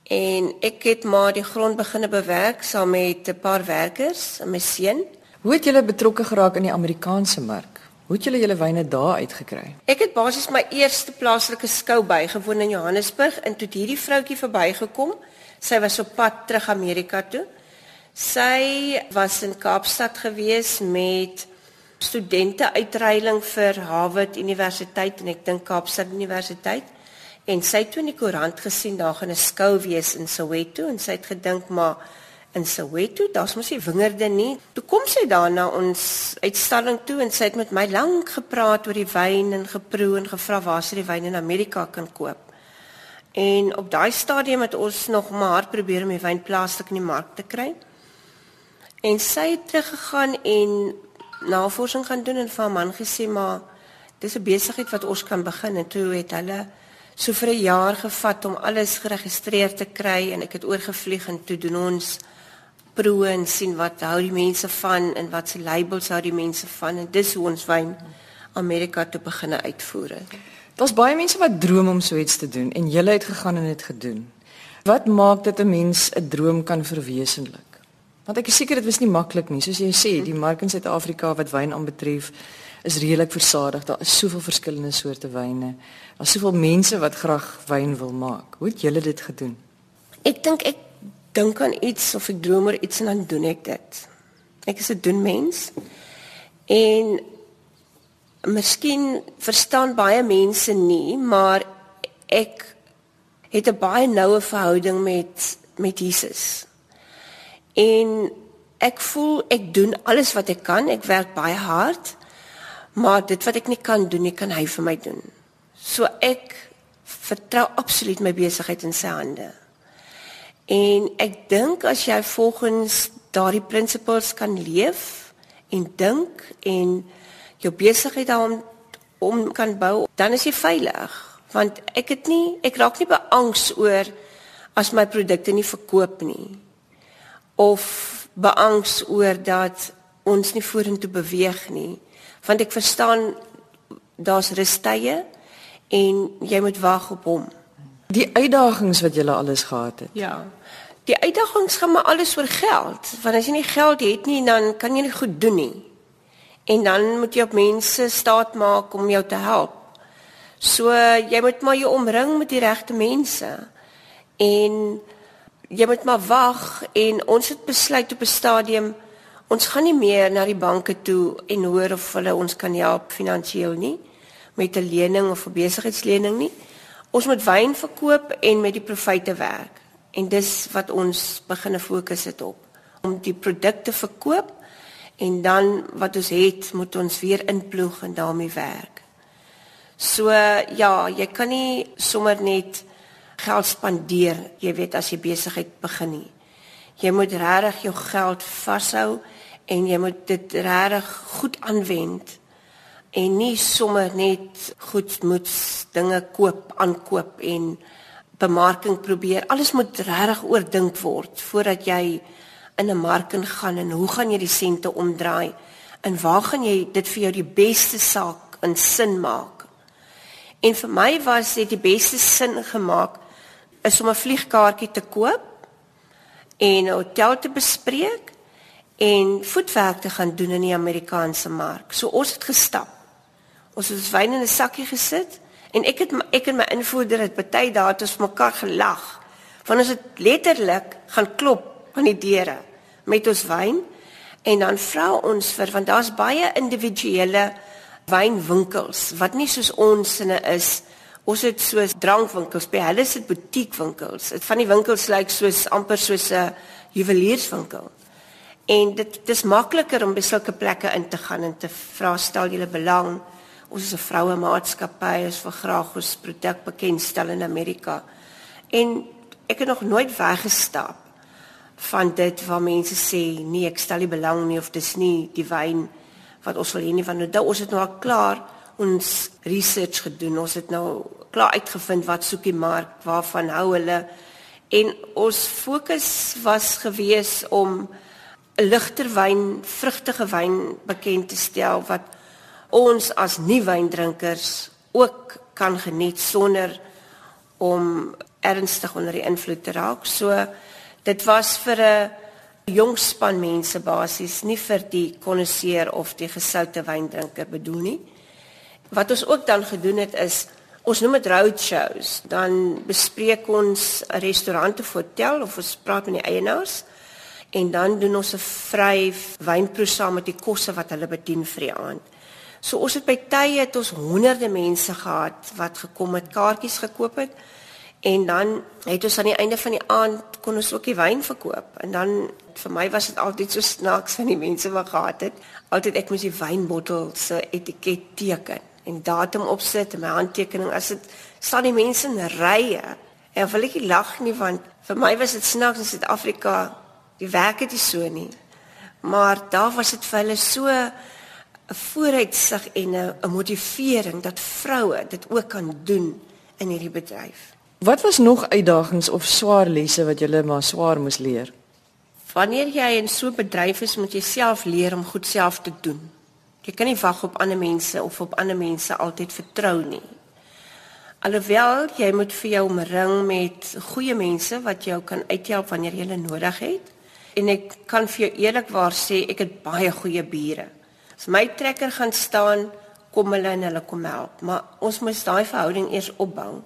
En 0.03 0.51
ek 0.59 0.83
het 0.83 1.03
maar 1.03 1.33
die 1.33 1.43
grond 1.43 1.77
begine 1.79 2.07
bewerk 2.07 2.63
saam 2.63 2.89
met 2.89 3.27
'n 3.27 3.39
paar 3.39 3.65
werkers 3.65 4.39
en 4.39 4.49
my 4.49 4.59
seun. 4.59 5.03
Hoe 5.41 5.53
het 5.53 5.63
julle 5.63 5.83
betrokke 5.83 6.23
geraak 6.23 6.55
in 6.55 6.61
die 6.61 6.73
Amerikaanse 6.73 7.41
mark? 7.41 7.79
Hoe 8.05 8.15
het 8.15 8.23
julle 8.23 8.39
julle 8.39 8.55
wyne 8.55 8.87
daar 8.87 9.15
uitgekry? 9.15 9.75
Ek 9.85 9.99
het 9.99 10.13
basies 10.13 10.49
my 10.49 10.65
eerste 10.69 11.11
plaaslike 11.11 11.67
skou 11.67 12.03
bygewoon 12.03 12.61
in 12.61 12.69
Johannesburg 12.69 13.39
en 13.39 13.55
toe 13.55 13.67
hierdie 13.71 13.99
vroutjie 13.99 14.37
verbygekom. 14.37 15.13
Sy 15.59 15.79
was 15.79 15.99
op 15.99 16.15
pad 16.15 16.33
terug 16.47 16.69
Amerika 16.69 17.21
toe. 17.21 17.45
Sy 18.13 18.99
was 19.11 19.41
in 19.43 19.57
Kaapstad 19.57 20.17
gewees 20.17 20.79
met 20.79 21.47
studente 21.97 22.73
uitreiling 22.73 23.43
vir 23.43 23.79
Harvard 23.81 24.37
Universiteit 24.37 25.21
en 25.21 25.27
ek 25.27 25.45
dink 25.45 25.63
Kaapstad 25.63 26.11
Universiteit 26.11 26.83
en 27.45 27.61
sy 27.61 27.83
het 27.83 27.91
toe 27.91 27.99
in 27.99 28.11
die 28.11 28.17
koerant 28.17 28.59
gesien 28.63 28.97
daar 28.97 29.15
gaan 29.15 29.31
'n 29.31 29.35
skou 29.35 29.79
wees 29.79 30.15
in 30.15 30.27
Soweto 30.27 30.87
en 30.87 30.99
sy 30.99 31.11
het 31.11 31.25
gedink 31.25 31.67
maar 31.67 31.97
in 32.53 32.65
Soweto 32.65 33.27
daar's 33.33 33.55
mos 33.55 33.69
nie 33.69 33.79
wingerde 33.79 34.29
nie. 34.29 34.57
Toe 34.73 34.83
kom 34.83 35.01
sy 35.05 35.25
daar 35.27 35.51
na 35.51 35.67
ons 35.67 36.35
uitstalling 36.41 36.99
toe 37.05 37.21
en 37.21 37.31
sy 37.31 37.43
het 37.43 37.55
met 37.55 37.71
my 37.71 37.87
lank 37.89 38.29
gepraat 38.29 38.87
oor 38.87 38.93
die 38.93 39.09
wyn 39.13 39.53
en 39.53 39.65
geproe 39.67 40.17
en 40.17 40.27
gevra 40.27 40.61
waar 40.61 40.83
sy 40.83 40.95
die 40.95 41.07
wyn 41.07 41.25
in 41.25 41.35
Amerika 41.35 41.85
kan 41.85 42.07
koop. 42.13 42.37
En 43.33 43.77
op 43.77 43.89
daai 43.91 44.11
stadium 44.11 44.61
het 44.61 44.75
ons 44.77 45.07
nog 45.07 45.29
maar 45.29 45.57
hard 45.57 45.71
probeer 45.71 46.03
om 46.03 46.13
die 46.13 46.21
wyn 46.21 46.43
plaaslik 46.43 46.89
in 46.93 47.01
die 47.01 47.05
mark 47.05 47.33
te 47.35 47.43
kry. 47.43 47.73
En 49.01 49.19
sy 49.19 49.49
het 49.55 49.67
teruggegaan 49.67 50.37
en 50.43 50.93
navorsing 51.49 52.05
gaan 52.05 52.23
doen 52.23 52.37
en 52.37 52.49
vir 52.49 52.65
'n 52.65 52.71
man 52.71 52.93
gesê 52.93 53.27
maar 53.27 53.61
dis 54.19 54.35
'n 54.35 54.43
besigheid 54.43 54.89
wat 54.89 55.03
ons 55.03 55.23
kan 55.23 55.43
begin 55.43 55.77
en 55.77 55.87
toe 55.87 56.13
het 56.13 56.31
hulle 56.31 56.67
so 57.15 57.33
vir 57.33 57.49
'n 57.49 57.61
jaar 57.61 57.95
gevat 57.95 58.45
om 58.45 58.55
alles 58.55 58.97
geregistreer 58.97 59.75
te 59.75 59.85
kry 59.85 60.31
en 60.31 60.41
ek 60.41 60.53
het 60.53 60.65
oorgevlieg 60.65 61.27
en 61.27 61.43
toe 61.43 61.57
doen 61.57 61.75
ons 61.75 62.17
proe 62.93 63.27
en 63.27 63.47
sien 63.47 63.75
wat 63.75 64.01
hou 64.01 64.21
die 64.21 64.31
mense 64.31 64.69
van 64.69 65.13
en 65.15 65.29
wat 65.29 65.49
se 65.49 65.59
labels 65.59 66.09
hou 66.09 66.21
die 66.21 66.33
mense 66.33 66.67
van 66.67 66.97
en 66.97 67.07
dis 67.11 67.33
hoe 67.33 67.49
ons 67.49 67.65
wyn 67.65 67.95
Amerika 68.53 69.05
toe 69.05 69.21
begin 69.21 69.53
uitvoer. 69.53 70.21
Daar's 70.75 70.93
baie 70.93 71.15
mense 71.15 71.37
wat 71.37 71.59
droom 71.61 71.87
om 71.87 72.01
so 72.01 72.17
iets 72.17 72.37
te 72.37 72.47
doen 72.47 72.71
en 72.71 72.89
jy 72.89 73.03
het 73.05 73.23
gegaan 73.23 73.57
en 73.57 73.65
dit 73.65 73.83
gedoen. 73.83 74.31
Wat 74.83 75.05
maak 75.05 75.43
dit 75.43 75.59
'n 75.59 75.69
mens 75.69 76.09
'n 76.15 76.27
droom 76.27 76.63
kan 76.63 76.85
verwesenlik? 76.85 77.69
Want 78.25 78.37
ek 78.37 78.47
is 78.47 78.55
seker 78.55 78.75
dit 78.75 78.85
was 78.85 78.99
nie 78.99 79.09
maklik 79.09 79.49
nie, 79.49 79.61
soos 79.61 79.77
jy 79.77 79.91
sê, 79.91 80.23
die 80.23 80.33
mark 80.33 80.61
in 80.61 80.69
Suid-Afrika 80.69 81.33
wat 81.35 81.51
wyn 81.51 81.73
aanbetref 81.73 82.31
is 82.83 82.99
redelik 82.99 83.31
versadig. 83.31 83.83
Daar 83.83 83.99
is 83.99 84.17
soveel 84.17 84.39
verskillende 84.39 84.91
soorte 84.91 85.29
wyne. 85.31 85.75
Daar's 86.17 86.31
soveel 86.31 86.51
mense 86.51 86.99
wat 86.99 87.15
graag 87.15 87.59
wyn 87.67 87.97
wil 87.97 88.11
maak. 88.11 88.55
Hoe 88.57 88.67
het 88.67 88.81
julle 88.81 89.01
dit 89.01 89.21
gedoen? 89.21 89.57
Ek 90.21 90.43
dink 90.43 90.63
ek 90.67 90.77
dink 91.31 91.61
aan 91.61 91.75
iets 91.81 92.13
of 92.15 92.27
ek 92.29 92.41
droom 92.43 92.69
oor 92.69 92.77
iets 92.79 92.99
en 92.99 93.11
dan 93.11 93.23
doen 93.27 93.47
ek 93.49 93.63
dit. 93.65 94.01
Ek 94.67 94.79
is 94.79 94.91
'n 94.91 94.99
doen 95.01 95.21
mens. 95.21 95.71
En 96.65 97.19
miskien 98.47 99.23
verstaan 99.37 99.95
baie 99.95 100.23
mense 100.23 100.73
nie, 100.73 101.17
maar 101.17 101.63
ek 102.27 102.75
het 103.49 103.67
'n 103.67 103.77
baie 103.79 104.07
noue 104.07 104.41
verhouding 104.41 105.03
met 105.03 105.57
met 105.75 105.99
Jesus. 105.99 106.65
En 107.73 108.31
ek 108.77 109.01
voel 109.01 109.43
ek 109.47 109.73
doen 109.73 109.95
alles 110.03 110.33
wat 110.33 110.49
ek 110.49 110.63
kan. 110.63 110.89
Ek 110.89 111.03
werk 111.03 111.33
baie 111.33 111.55
hard. 111.55 112.15
Maar 112.93 113.25
dit 113.25 113.43
wat 113.43 113.57
ek 113.57 113.71
nie 113.71 113.81
kan 113.81 114.05
doen 114.09 114.27
nie, 114.27 114.35
kan 114.37 114.53
hy 114.53 114.65
vir 114.69 114.85
my 114.85 114.95
doen. 115.01 115.21
So 115.73 116.07
ek 116.21 116.53
vertrou 117.03 117.65
absoluut 117.79 118.21
my 118.21 118.33
besigheid 118.37 118.83
in 118.85 118.93
sy 118.93 119.11
hande. 119.11 119.49
En 120.71 121.09
ek 121.21 121.49
dink 121.51 121.83
as 121.89 122.05
jy 122.07 122.19
volgens 122.23 123.07
daardie 123.35 123.63
prinsipels 123.65 124.31
kan 124.37 124.53
leef 124.55 125.33
en 125.73 125.87
dink 125.97 126.43
en 126.69 126.99
jou 127.63 127.71
besigheid 127.73 128.29
daarom 128.29 128.61
om 129.23 129.47
kan 129.55 129.77
bou, 129.79 130.05
dan 130.19 130.35
is 130.35 130.45
jy 130.45 130.53
veilig. 130.55 131.13
Want 131.53 131.79
ek 131.97 132.13
het 132.13 132.29
nie 132.31 132.57
ek 132.65 132.77
raak 132.81 132.99
nie 132.99 133.09
beangs 133.09 133.71
oor 133.77 134.07
as 134.79 134.93
my 134.93 135.05
produkte 135.09 135.53
nie 135.53 135.65
verkoop 135.65 136.23
nie 136.25 136.53
of 137.61 137.83
beangs 138.33 139.03
oor 139.09 139.37
dat 139.37 139.91
ons 140.25 140.53
nie 140.55 140.63
vorentoe 140.65 141.11
beweeg 141.11 141.67
nie 141.69 141.99
want 142.45 142.61
ek 142.61 142.71
verstaan 142.71 143.33
daar's 144.15 144.51
rustye 144.57 145.23
en 145.87 146.15
jy 146.41 146.59
moet 146.61 146.79
wag 146.79 147.11
op 147.11 147.23
hom. 147.23 147.45
Die 148.13 148.29
uitdagings 148.33 149.01
wat 149.01 149.15
jy 149.15 149.25
alles 149.27 149.63
gehad 149.63 149.99
het. 149.99 150.09
Ja. 150.13 150.45
Die 151.03 151.17
uitdagings 151.19 151.77
gaan 151.77 151.91
maar 151.91 152.03
alles 152.03 152.37
oor 152.37 152.47
geld. 152.47 153.13
Want 153.23 153.35
as 153.35 153.47
jy 153.47 153.57
nie 153.57 153.67
geld 153.67 153.99
het 153.99 154.25
nie 154.25 154.43
dan 154.45 154.73
kan 154.77 154.95
jy 154.95 155.07
nie 155.07 155.15
goed 155.15 155.39
doen 155.41 155.55
nie. 155.55 155.75
En 156.65 156.83
dan 156.83 157.19
moet 157.19 157.35
jy 157.35 157.43
op 157.43 157.55
mense 157.55 158.09
staat 158.09 158.53
maak 158.55 158.93
om 158.93 159.09
jou 159.09 159.23
te 159.27 159.35
help. 159.35 159.75
So 160.59 160.93
jy 161.29 161.41
moet 161.41 161.61
maar 161.61 161.75
jou 161.75 161.91
omring 161.91 162.37
met 162.37 162.49
die 162.49 162.61
regte 162.63 162.93
mense. 162.93 163.49
En 164.37 165.01
jy 165.67 165.85
moet 165.85 166.03
maar 166.03 166.21
wag 166.27 166.83
en 166.93 167.27
ons 167.27 167.49
het 167.49 167.65
besluit 167.65 168.11
op 168.11 168.21
'n 168.21 168.25
stadium 168.25 168.95
ons 169.47 169.67
gaan 169.67 169.83
nie 169.83 169.97
meer 169.97 170.31
na 170.31 170.45
die 170.45 170.57
banke 170.57 170.95
toe 171.01 171.35
en 171.47 171.63
hoor 171.63 171.91
of 171.91 172.13
hulle 172.13 172.35
ons 172.35 172.55
kan 172.55 172.73
help 172.73 173.11
finansiëel 173.11 173.73
nie 173.73 173.97
met 174.55 174.77
'n 174.77 174.89
lening 174.89 175.29
of 175.29 175.45
'n 175.45 175.53
besigheidslening 175.53 176.37
nie. 176.37 176.51
Ons 177.11 177.25
moet 177.25 177.43
wyn 177.43 177.75
verkoop 177.75 178.31
en 178.39 178.61
met 178.61 178.73
die 178.73 178.81
profite 178.81 179.33
werk. 179.33 179.81
En 180.11 180.27
dis 180.29 180.67
wat 180.71 180.89
ons 180.89 181.41
begine 181.47 181.79
fokus 181.79 182.23
het 182.23 182.41
op 182.41 182.57
om 183.01 183.19
die 183.21 183.33
produkte 183.33 183.91
verkoop 183.91 184.51
en 185.17 185.41
dan 185.41 185.83
wat 185.93 186.15
ons 186.15 186.29
het 186.29 186.73
moet 186.73 186.95
ons 186.95 187.19
weer 187.19 187.47
inploeg 187.49 188.03
en 188.03 188.13
daarmee 188.13 188.49
werk. 188.49 189.01
So 189.97 190.29
ja, 190.75 191.09
jy 191.09 191.27
kan 191.31 191.49
nie 191.49 191.91
sommer 191.95 192.41
net 192.41 192.83
geld 193.35 193.65
spandeer, 193.65 194.39
jy 194.59 194.73
weet 194.73 194.95
as 194.95 195.11
jy 195.11 195.19
besigheid 195.19 195.79
begin 195.81 196.11
nie. 196.11 196.31
Jy 197.01 197.11
moet 197.11 197.31
regtig 197.33 197.81
jou 197.87 197.93
geld 197.95 198.43
vashou 198.43 199.19
en 199.65 199.87
jy 199.87 199.97
moet 199.97 200.27
dit 200.27 200.53
regtig 200.53 201.07
goed 201.39 201.57
aanwend 201.65 202.37
en 203.13 203.37
nie 203.37 203.55
sommer 203.57 204.13
net 204.17 204.73
goed 204.89 205.15
moet 205.23 205.49
dinge 205.93 206.19
koop, 206.33 206.73
aankoop 206.81 207.41
en 207.41 207.73
bemarking 208.41 208.99
probeer. 209.01 209.45
Alles 209.47 209.71
moet 209.73 209.99
regtig 210.05 210.43
oordink 210.43 210.97
word 211.01 211.41
voordat 211.49 211.85
jy 211.85 212.21
in 212.77 212.89
'n 212.89 212.97
mark 212.97 213.33
ingaan 213.33 213.77
en 213.77 213.91
hoe 213.91 214.07
gaan 214.07 214.31
jy 214.31 214.37
die 214.37 214.47
sente 214.61 214.93
omdraai 214.93 215.53
en 216.01 216.21
waar 216.21 216.41
gaan 216.41 216.63
jy 216.63 216.91
dit 216.91 217.07
vir 217.07 217.23
jou 217.23 217.31
die 217.31 217.53
beste 217.55 217.99
saak 217.99 218.57
in 218.61 218.75
sin 218.75 219.19
maak? 219.19 219.65
En 220.61 220.75
vir 220.75 220.89
my 220.89 221.21
was 221.23 221.53
dit 221.53 221.69
die 221.69 221.77
beste 221.77 222.17
sin 222.17 222.63
gemaak 222.63 223.19
is 223.81 224.01
om 224.01 224.09
'n 224.09 224.15
vliegkaartjie 224.15 224.91
te 224.91 225.01
koop 225.01 225.52
en 226.63 226.83
'n 226.85 226.89
hotel 226.89 227.39
te 227.39 227.49
bespreek 227.49 228.31
en 228.97 229.39
voetwerk 229.41 230.01
te 230.01 230.09
gaan 230.09 230.35
doen 230.35 230.49
in 230.49 230.61
die 230.61 230.73
Amerikaanse 230.73 231.49
mark. 231.49 231.93
So 231.93 232.07
ons 232.07 232.33
het 232.33 232.43
gestap. 232.43 232.87
Ons 233.73 233.87
het 233.87 234.09
wyn 234.09 234.33
in 234.33 234.41
'n 234.41 234.47
sakkie 234.47 234.85
gesit 234.85 235.39
en 235.71 235.83
ek 235.83 235.99
het 235.99 236.11
ek 236.31 236.47
en 236.47 236.55
my 236.55 236.63
invoerder 236.63 237.19
het 237.19 237.51
baie 237.51 237.71
dae 237.71 237.87
het 237.87 238.01
ons 238.01 238.17
mekaar 238.17 238.51
gelag. 238.51 239.21
Want 239.65 239.79
ons 239.79 239.89
het 239.89 240.01
letterlik 240.15 240.97
gaan 241.05 241.35
klop 241.35 241.87
aan 241.93 242.03
die 242.03 242.17
deure 242.17 242.57
met 243.03 243.27
ons 243.27 243.43
wyn 243.43 243.81
en 244.41 244.59
dan 244.59 244.77
vra 244.77 245.11
ons 245.13 245.51
vir 245.51 245.71
want 245.71 245.85
daar's 245.85 246.13
baie 246.15 246.51
individuele 246.53 247.53
wynwinkels 248.05 249.11
wat 249.17 249.33
nie 249.33 249.47
soos 249.47 249.71
ons 249.71 250.15
sinne 250.15 250.39
is 250.41 250.81
Ons 251.23 251.45
het 251.47 251.61
so 251.63 251.83
drankwinkels, 252.03 252.67
by 252.67 252.81
hulle 252.83 253.05
sit 253.07 253.27
butiekwinkels. 253.29 254.33
Dit 254.35 254.43
van 254.43 254.59
die 254.59 254.67
winkels 254.67 255.07
lyk 255.07 255.31
soos 255.31 255.69
amper 255.71 255.97
soos 255.97 256.31
'n 256.31 256.53
juwelierswinkel. 256.91 257.91
En 258.67 258.95
dit 258.95 259.19
dis 259.25 259.43
makliker 259.43 260.03
om 260.03 260.13
by 260.13 260.21
sulke 260.21 260.51
plekke 260.51 260.91
in 260.95 261.09
te 261.09 261.17
gaan 261.17 261.43
en 261.43 261.57
te 261.57 261.69
vra 261.69 262.17
stel 262.17 262.49
julle 262.49 262.67
belang. 262.67 263.21
Ons 263.69 263.83
is 263.83 263.93
'n 263.93 263.97
vroue 263.97 264.35
maatskappy, 264.35 265.25
ons 265.25 265.43
wil 265.43 265.51
graag 265.51 265.95
ons 265.95 266.15
produk 266.15 266.63
bekendstel 266.63 267.29
in 267.29 267.43
Amerika. 267.43 268.03
En 268.69 269.05
ek 269.47 269.59
het 269.59 269.67
nog 269.67 269.81
nooit 269.81 270.17
weggestap 270.17 270.95
van 271.75 272.13
dit 272.15 272.45
waar 272.45 272.61
mense 272.61 272.95
sê 272.95 273.43
nee, 273.43 273.67
ek 273.67 273.79
stel 273.79 273.97
nie 273.97 274.07
belang 274.07 274.47
nie 274.47 274.57
of 274.57 274.71
dis 274.71 274.95
nie 274.95 275.29
die 275.33 275.45
wyn 275.45 275.89
wat 276.43 276.57
ons 276.57 276.73
wil 276.73 276.83
hê 276.83 276.93
nie 276.93 277.03
van 277.03 277.17
nou 277.17 277.43
ons 277.43 277.59
het 277.59 277.71
nou 277.71 277.81
al 277.81 277.97
klaar 277.99 278.41
ons 278.83 279.29
research 279.47 280.03
gedoen. 280.07 280.41
Ons 280.43 280.57
het 280.59 280.69
nou 280.73 281.03
klaar 281.33 281.55
uitgevind 281.57 282.05
wat 282.05 282.25
soek 282.27 282.43
die 282.43 282.55
mark, 282.55 282.99
waarvan 283.07 283.49
hou 283.53 283.73
hulle. 283.73 284.03
En 284.73 284.93
ons 285.19 285.39
fokus 285.47 286.09
was 286.43 286.77
gewees 286.83 287.43
om 287.49 287.87
'n 288.57 288.67
ligter 288.69 289.09
wyn, 289.13 289.59
vrugtige 289.61 290.25
wyn 290.25 290.77
bekend 290.85 291.29
te 291.29 291.35
stel 291.35 291.81
wat 291.87 292.05
ons 292.69 293.15
as 293.15 293.37
nie 293.37 293.61
wyndrinkers 293.61 294.69
ook 294.91 295.37
kan 295.53 295.79
geniet 295.79 296.19
sonder 296.19 296.79
om 297.57 298.15
ernstig 298.39 298.95
onder 298.95 299.11
die 299.11 299.25
invloed 299.25 299.63
te 299.63 299.71
raak. 299.71 300.05
So 300.05 300.47
dit 301.03 301.23
was 301.23 301.57
vir 301.57 301.79
'n 301.81 302.11
jong 302.65 302.97
span 302.97 303.39
mense 303.39 303.79
basies, 303.79 304.43
nie 304.43 304.57
vir 304.57 304.79
die 304.89 305.17
konnoisseur 305.19 305.91
of 305.91 306.13
die 306.15 306.29
gesoute 306.29 306.83
wyndrinker 306.83 307.47
bedoel 307.47 307.81
nie. 307.81 307.99
Wat 308.93 309.09
ons 309.09 309.25
ook 309.25 309.45
dan 309.45 309.63
gedoen 309.65 309.97
het 309.97 310.13
is 310.13 310.45
ons 310.83 310.99
noem 311.01 311.17
dit 311.17 311.27
road 311.31 311.59
shows. 311.59 312.21
Dan 312.29 312.83
bespreek 312.85 313.47
ons 313.47 314.03
'n 314.07 314.19
restaurant 314.19 314.79
of 314.79 314.93
hotel 314.93 315.41
of 315.41 315.57
ons 315.57 315.79
praat 315.83 316.05
met 316.05 316.23
die 316.23 316.31
eienaars 316.31 316.83
en 317.49 317.71
dan 317.71 317.99
doen 317.99 318.15
ons 318.15 318.33
'n 318.33 318.37
vry 318.37 319.13
wynproe 319.39 319.85
saam 319.85 320.13
met 320.13 320.25
die 320.25 320.35
kosse 320.35 320.73
wat 320.73 320.89
hulle 320.89 321.07
bedien 321.07 321.45
vir 321.45 321.59
die 321.59 321.73
aand. 321.73 322.01
So 322.59 322.77
ons 322.77 322.93
het 322.93 323.05
by 323.05 323.19
tye 323.29 323.59
het 323.59 323.75
ons 323.75 323.89
honderde 323.89 324.49
mense 324.49 324.93
gehad 324.93 325.51
wat 325.55 325.77
gekom 325.77 326.13
het, 326.13 326.27
kaartjies 326.27 326.77
gekoop 326.77 327.15
het 327.15 327.31
en 327.99 328.25
dan 328.25 328.63
het 328.85 329.03
ons 329.03 329.17
aan 329.17 329.25
die 329.25 329.35
einde 329.35 329.57
van 329.57 329.71
die 329.71 329.87
aand 329.87 330.23
kon 330.41 330.55
ons 330.55 330.73
ook 330.73 330.83
die 330.83 330.95
wyn 330.95 331.23
verkoop 331.23 331.65
en 331.77 331.91
dan 331.91 332.29
vir 332.53 332.71
my 332.71 332.89
was 332.89 333.07
dit 333.07 333.17
altyd 333.17 333.51
so 333.51 333.61
snaaks 333.61 334.13
van 334.13 334.25
die 334.25 334.37
mense 334.37 334.69
wat 334.69 334.89
gehad 334.89 335.21
het. 335.21 335.33
Altyd 335.69 335.95
ek 335.95 336.09
moes 336.09 336.21
die 336.21 336.37
wynbottel 336.39 337.11
se 337.13 337.47
etiket 337.51 338.15
teken 338.15 338.72
en 338.83 339.01
datum 339.03 339.41
opsit 339.41 339.93
en 339.93 339.99
my 339.99 340.07
handtekening 340.07 340.71
as 340.71 340.87
dit 340.87 341.09
staan 341.39 341.63
die 341.63 341.73
mense 341.73 342.07
in 342.07 342.19
rye. 342.37 342.81
En 343.33 343.49
wil 343.49 343.63
ek 343.63 343.79
lag 343.81 344.19
nie 344.19 344.35
want 344.37 344.61
vir 344.87 344.99
my 344.99 345.17
was 345.17 345.33
dit 345.37 345.43
snaaks 345.43 345.79
in 345.79 345.85
Suid-Afrika 345.85 346.75
die 347.17 347.29
werk 347.29 347.59
het 347.63 347.71
nie 347.71 347.79
so 347.79 348.09
nie. 348.09 348.29
Maar 349.01 349.41
daar 349.49 349.71
was 349.75 349.91
dit 349.91 350.05
vir 350.05 350.19
hulle 350.19 350.35
so 350.35 350.67
'n 350.67 350.91
vooruitsig 351.67 352.69
en 352.73 352.95
'n 352.95 353.29
motivering 353.29 354.21
dat 354.21 354.39
vroue 354.39 355.05
dit 355.09 355.25
ook 355.29 355.47
kan 355.49 355.75
doen 355.83 356.21
in 356.57 356.67
hierdie 356.67 356.89
bedryf. 356.89 357.53
Wat 357.77 358.01
was 358.01 358.17
nog 358.17 358.49
uitdagings 358.49 359.09
of 359.09 359.23
swaar 359.23 359.67
lesse 359.67 360.05
wat 360.05 360.19
julle 360.19 360.43
maar 360.43 360.63
swaar 360.63 360.99
moes 360.99 361.17
leer? 361.17 361.53
Wanneer 362.33 362.67
jy 362.67 362.97
in 362.97 363.07
so 363.07 363.27
'n 363.27 363.35
bedryf 363.35 363.81
is, 363.81 363.95
moet 363.95 364.13
jy 364.13 364.19
self 364.19 364.63
leer 364.63 364.93
om 364.93 365.05
goed 365.05 365.27
self 365.27 365.59
te 365.59 365.71
doen. 365.81 366.11
Jy 366.63 366.71
kan 366.71 366.87
nie 366.87 366.95
wag 366.95 367.23
op 367.27 367.39
ander 367.43 367.59
mense 367.59 367.99
of 368.03 368.21
op 368.23 368.37
ander 368.39 368.55
mense 368.55 368.95
altyd 368.95 369.33
vertrou 369.35 369.81
nie. 369.83 370.03
Alhoewel 371.23 371.89
jy 371.97 372.11
moet 372.15 372.31
vir 372.35 372.49
jou 372.53 372.61
omring 372.69 373.25
met 373.27 373.67
goeie 373.91 374.15
mense 374.15 374.59
wat 374.63 374.87
jou 374.87 375.01
kan 375.07 375.25
uithelp 375.27 375.69
wanneer 375.71 375.95
jy 375.95 376.05
hulle 376.05 376.19
nodig 376.21 376.61
het. 376.63 376.93
En 377.35 377.51
ek 377.51 377.75
kan 377.89 378.07
vir 378.07 378.25
jou 378.25 378.31
eerlikwaar 378.45 378.95
sê 378.95 379.23
ek 379.31 379.43
het 379.43 379.59
baie 379.65 379.91
goeie 379.91 380.23
bure. 380.23 380.69
As 381.17 381.27
my 381.27 381.45
trekker 381.57 381.91
gaan 381.91 382.11
staan, 382.15 382.67
kom 383.13 383.35
hulle 383.35 383.53
en 383.55 383.67
hulle 383.67 383.83
kom 383.87 384.05
help, 384.07 384.41
maar 384.41 384.63
ons 384.81 384.99
moet 385.05 385.19
daai 385.25 385.45
verhouding 385.45 385.91
eers 385.93 386.11
opbou. 386.17 386.61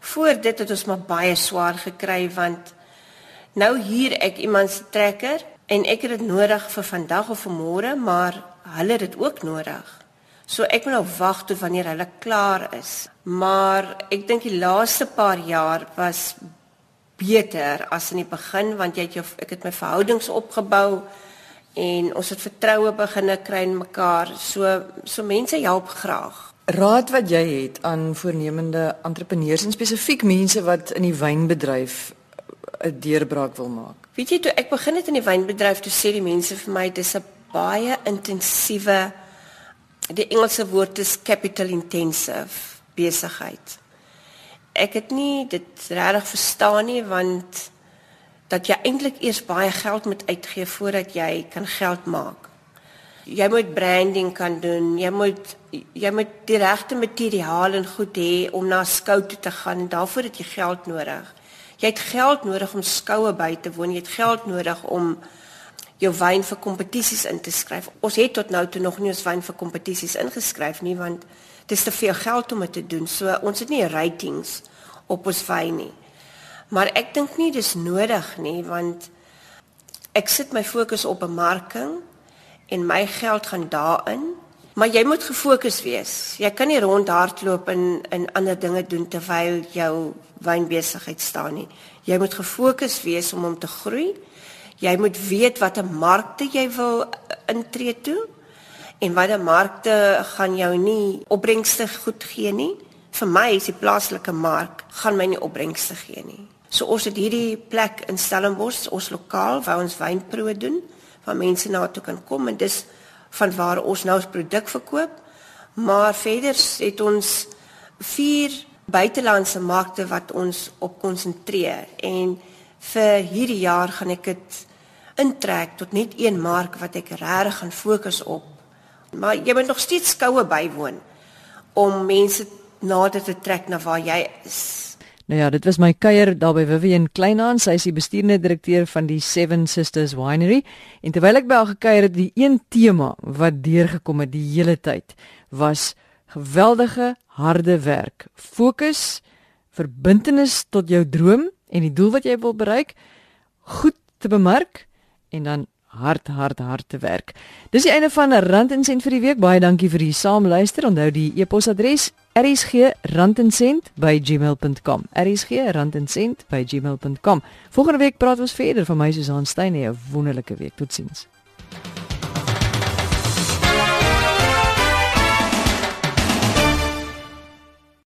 Voor 0.00 0.38
dit 0.40 0.58
het 0.62 0.70
ons 0.70 0.84
maar 0.86 1.02
baie 1.08 1.34
swaar 1.36 1.78
gekry 1.82 2.28
want 2.32 2.72
nou 3.58 3.72
hier 3.80 4.14
ek 4.22 4.38
iemand 4.38 4.70
se 4.70 4.86
trekker 4.90 5.42
en 5.66 5.84
ek 5.84 6.06
het 6.06 6.16
dit 6.16 6.26
nodig 6.28 6.62
vir 6.72 6.86
vandag 6.90 7.30
of 7.34 7.42
vir 7.42 7.54
môre, 7.54 7.94
maar 7.96 8.38
hulle 8.74 8.92
het 8.92 9.00
dit 9.00 9.16
ook 9.18 9.42
nodig. 9.42 9.86
So 10.46 10.62
ek 10.62 10.86
moet 10.86 10.94
nou 10.94 11.06
wag 11.18 11.44
tot 11.46 11.58
wanneer 11.58 11.90
hulle 11.90 12.08
klaar 12.22 12.68
is. 12.78 13.08
Maar 13.22 13.96
ek 14.14 14.26
dink 14.28 14.46
die 14.46 14.58
laaste 14.58 15.08
paar 15.10 15.38
jaar 15.42 15.86
was 15.96 16.36
beter 17.18 17.86
as 17.90 18.10
in 18.12 18.20
die 18.20 18.28
begin 18.28 18.74
want 18.76 18.98
jy 18.98 19.06
het 19.08 19.16
jou 19.18 19.24
ek 19.40 19.54
het 19.56 19.64
my 19.64 19.72
verhoudings 19.72 20.28
opgebou 20.28 21.00
en 21.76 22.10
ons 22.16 22.30
het 22.32 22.40
vertroue 22.40 22.92
beginne 22.96 23.38
kry 23.44 23.64
in 23.66 23.78
mekaar. 23.78 24.34
So 24.38 24.82
so 25.04 25.24
mense 25.26 25.58
help 25.62 25.88
graag. 25.88 26.42
Raad 26.66 27.10
wat 27.14 27.30
jy 27.30 27.44
het 27.46 27.82
aan 27.86 28.14
voornemende 28.14 28.96
entrepreneurs 29.06 29.64
en 29.64 29.74
spesifiek 29.74 30.22
mense 30.26 30.62
wat 30.66 30.94
in 30.98 31.06
die 31.06 31.14
wynbedryf 31.14 32.12
'n 32.84 33.00
deurbraak 33.00 33.56
wil 33.56 33.68
maak. 33.68 34.08
Weet 34.14 34.30
jy 34.30 34.38
toe 34.38 34.52
ek 34.52 34.70
begin 34.70 34.96
het 34.96 35.08
in 35.08 35.14
die 35.14 35.22
wynbedryf 35.22 35.80
toe 35.80 35.92
sê 35.92 36.12
die 36.12 36.22
mense 36.22 36.56
vir 36.56 36.72
my 36.72 36.90
dis 36.90 37.14
'n 37.16 37.24
baie 37.56 37.96
intensiewe 38.04 39.00
die 40.14 40.28
Engelse 40.30 40.66
woord 40.70 41.00
is 41.02 41.16
capital 41.22 41.72
intensive 41.74 42.76
besigheid. 42.96 43.78
Ek 44.76 44.94
het 45.00 45.10
nie 45.14 45.46
dit 45.50 45.88
regtig 45.88 46.28
verstaan 46.30 46.86
nie 46.90 47.02
want 47.06 47.70
dat 48.52 48.68
jy 48.70 48.76
eintlik 48.86 49.18
eers 49.24 49.42
baie 49.46 49.72
geld 49.74 50.06
moet 50.06 50.22
uitgee 50.28 50.66
voordat 50.70 51.16
jy 51.16 51.46
kan 51.50 51.66
geld 51.66 52.04
maak. 52.06 52.44
Jy 53.26 53.48
moet 53.50 53.72
branding 53.74 54.30
kan 54.36 54.60
doen, 54.62 54.92
jy 55.00 55.10
moet 55.10 55.56
jy 55.74 56.12
moet 56.14 56.30
die 56.46 56.60
regte 56.62 56.94
materiaal 56.94 57.74
en 57.80 57.88
goed 57.96 58.16
hê 58.16 58.46
om 58.54 58.68
na 58.70 58.84
skou 58.86 59.18
toe 59.26 59.40
te 59.42 59.50
gaan 59.50 59.82
en 59.82 59.90
daarvoor 59.90 60.28
het 60.30 60.38
jy 60.38 60.46
geld 60.52 60.86
nodig. 60.86 61.32
Jy 61.82 61.90
het 61.90 62.04
geld 62.12 62.46
nodig 62.46 62.74
om 62.74 62.84
skoue 62.86 63.32
by 63.36 63.56
te 63.60 63.72
woon, 63.74 63.90
jy 63.92 64.04
het 64.04 64.14
geld 64.14 64.46
nodig 64.46 64.84
om 64.84 65.16
jou 66.02 66.12
wyn 66.12 66.44
vir 66.44 66.58
kompetisies 66.60 67.24
in 67.24 67.40
te 67.40 67.50
skryf. 67.50 67.88
Ons 68.04 68.18
het 68.20 68.34
tot 68.36 68.50
nou 68.52 68.66
toe 68.68 68.82
nog 68.82 68.98
nie 69.00 69.12
ons 69.12 69.24
wyn 69.24 69.42
vir 69.42 69.56
kompetisies 69.56 70.16
ingeskryf 70.20 70.82
nie 70.84 70.96
want 70.96 71.24
dit 71.66 71.76
is 71.78 71.84
te 71.84 71.92
veel 71.92 72.14
geld 72.14 72.52
om 72.52 72.64
dit 72.66 72.72
te 72.72 72.86
doen. 72.86 73.06
So 73.06 73.32
ons 73.42 73.60
het 73.64 73.72
nie 73.72 73.86
ratings 73.88 74.60
op 75.06 75.26
ons 75.26 75.44
wyn 75.48 75.76
nie. 75.76 75.92
Maar 76.68 76.90
ek 76.98 77.14
dink 77.14 77.38
nie 77.40 77.52
dis 77.54 77.74
nodig 77.78 78.34
nie 78.42 78.60
want 78.66 79.08
ek 80.16 80.28
sit 80.32 80.52
my 80.56 80.64
fokus 80.64 81.04
op 81.04 81.20
bemarking 81.24 82.00
en 82.72 82.86
my 82.86 83.06
geld 83.06 83.46
gaan 83.46 83.68
daarin. 83.70 84.34
Maar 84.76 84.92
jy 84.92 85.04
moet 85.08 85.24
gefokus 85.24 85.80
wees. 85.86 86.36
Jy 86.36 86.50
kan 86.52 86.68
nie 86.68 86.80
rondhardloop 86.80 87.68
en 87.72 88.02
en 88.12 88.26
ander 88.36 88.58
dinge 88.58 88.82
doen 88.84 89.08
terwyl 89.08 89.62
jou 89.72 90.12
wynbesigheid 90.44 91.20
staan 91.20 91.54
nie. 91.54 91.68
Jy 92.04 92.18
moet 92.20 92.34
gefokus 92.34 93.00
wees 93.02 93.32
om 93.32 93.44
om 93.44 93.58
te 93.58 93.66
groei. 93.66 94.12
Jy 94.80 94.96
moet 95.00 95.16
weet 95.28 95.60
watter 95.62 95.84
markte 95.84 96.48
jy 96.52 96.66
wil 96.76 97.06
intree 97.48 97.94
toe 98.04 98.26
en 99.00 99.14
watter 99.16 99.40
markte 99.40 99.94
gaan 100.36 100.56
jou 100.56 100.72
nie 100.80 101.22
opbrengste 101.32 101.88
goed 101.88 102.24
gee 102.24 102.52
nie. 102.52 102.74
Vir 103.16 103.28
my 103.28 103.46
is 103.56 103.70
die 103.70 103.76
plaaslike 103.76 104.32
mark 104.36 104.84
gaan 105.00 105.16
my 105.16 105.30
nie 105.32 105.40
opbrengste 105.40 105.96
gee 105.96 106.24
nie. 106.26 106.42
So 106.68 106.90
ons 106.92 107.06
het 107.08 107.16
hierdie 107.16 107.56
plek 107.56 108.02
in 108.10 108.18
Stellenbosch, 108.20 108.88
ons 108.92 109.08
lokaal 109.14 109.62
waar 109.64 109.80
ons 109.80 109.96
wynproe 109.96 110.52
doen, 110.58 110.80
waar 111.24 111.38
mense 111.38 111.70
na 111.70 111.86
toe 111.88 112.02
kan 112.04 112.18
kom 112.28 112.48
en 112.50 112.58
dis 112.60 112.82
van 113.38 113.54
waar 113.56 113.80
ons 113.80 114.04
nou 114.04 114.16
ons 114.18 114.28
produk 114.32 114.68
verkoop. 114.68 115.22
Maar 115.76 116.14
verder 116.16 116.56
het 116.56 117.00
ons 117.00 117.30
vier 118.12 118.52
buitelandse 118.86 119.60
markte 119.60 120.06
wat 120.06 120.32
ons 120.32 120.70
op 120.78 121.00
konsentreer 121.00 121.88
en 122.04 122.36
vir 122.80 123.22
hierdie 123.22 123.60
jaar 123.60 123.88
gaan 123.88 124.10
ek 124.10 124.24
dit 124.24 124.66
intrek 125.20 125.76
tot 125.80 125.92
net 125.96 126.14
een 126.20 126.40
mark 126.40 126.76
wat 126.80 126.96
ek 126.96 127.14
regtig 127.16 127.60
gaan 127.60 127.72
fokus 127.72 128.22
op. 128.22 128.44
Maar 129.16 129.36
jy 129.36 129.54
moet 129.54 129.66
nog 129.66 129.80
steeds 129.80 130.12
skoue 130.16 130.44
bywoon 130.44 131.00
om 131.74 132.04
mense 132.06 132.46
nader 132.80 133.22
te 133.22 133.36
trek 133.40 133.68
na 133.68 133.78
waar 133.80 134.00
jy 134.00 134.26
is. 134.44 134.60
Nou 135.26 135.40
ja, 135.40 135.48
dit 135.50 135.64
was 135.66 135.80
my 135.82 135.90
kuier 135.98 136.36
daar 136.38 136.54
by 136.54 136.62
Vivian 136.68 137.08
Kleinhans. 137.10 137.64
Sy 137.66 137.74
is 137.80 137.86
die 137.88 137.94
bestuurende 137.96 138.38
direkteur 138.38 138.84
van 138.86 139.08
die 139.08 139.18
Seven 139.18 139.64
Sisters 139.66 140.14
Winery. 140.14 140.60
En 141.02 141.14
terwyl 141.16 141.40
ek 141.40 141.48
by 141.50 141.58
haar 141.58 141.72
gekuier 141.72 142.06
het, 142.06 142.14
die 142.14 142.30
een 142.38 142.60
tema 142.70 143.14
wat 143.18 143.58
deurgekom 143.64 144.22
het 144.22 144.30
die 144.30 144.44
hele 144.52 144.76
tyd 144.78 145.16
was 145.50 145.94
geweldige 146.30 147.14
harde 147.40 147.80
werk. 147.82 148.28
Fokus, 148.34 149.20
verbintenis 149.74 150.62
tot 150.70 150.90
jou 150.92 151.02
droom 151.08 151.48
en 151.70 151.80
die 151.80 151.92
doel 151.92 152.10
wat 152.10 152.24
jy 152.24 152.38
wil 152.38 152.54
bereik, 152.54 152.94
goed 153.80 153.96
te 154.18 154.28
bemark 154.28 154.86
en 155.30 155.42
dan 155.42 155.66
hard 155.96 156.28
hard 156.28 156.58
hard 156.58 156.88
te 156.88 156.98
werk. 156.98 157.34
Dis 157.70 157.82
die 157.82 157.92
einde 157.92 158.10
van 158.10 158.32
Rand 158.32 158.72
en 158.72 158.84
Sent 158.84 159.02
vir 159.02 159.10
die 159.16 159.20
week. 159.20 159.38
Baie 159.42 159.60
dankie 159.60 159.90
vir 159.90 159.98
die 160.04 160.12
saamluister. 160.12 160.86
Onthou 160.88 161.10
die 161.10 161.32
e-posadres 161.40 162.12
rsg@randencent@gmail.com. 162.36 165.02
rsg@randencent@gmail.com. 165.12 167.42
Volgende 167.70 167.98
week 167.98 168.16
praat 168.16 168.40
ons 168.40 168.52
verder 168.52 168.84
van 168.84 168.96
my 168.96 169.12
Susan 169.12 169.46
Steyn. 169.46 169.74
'n 169.74 169.98
Wonderlike 170.12 170.56
week. 170.56 170.72
Totsiens. 170.76 171.26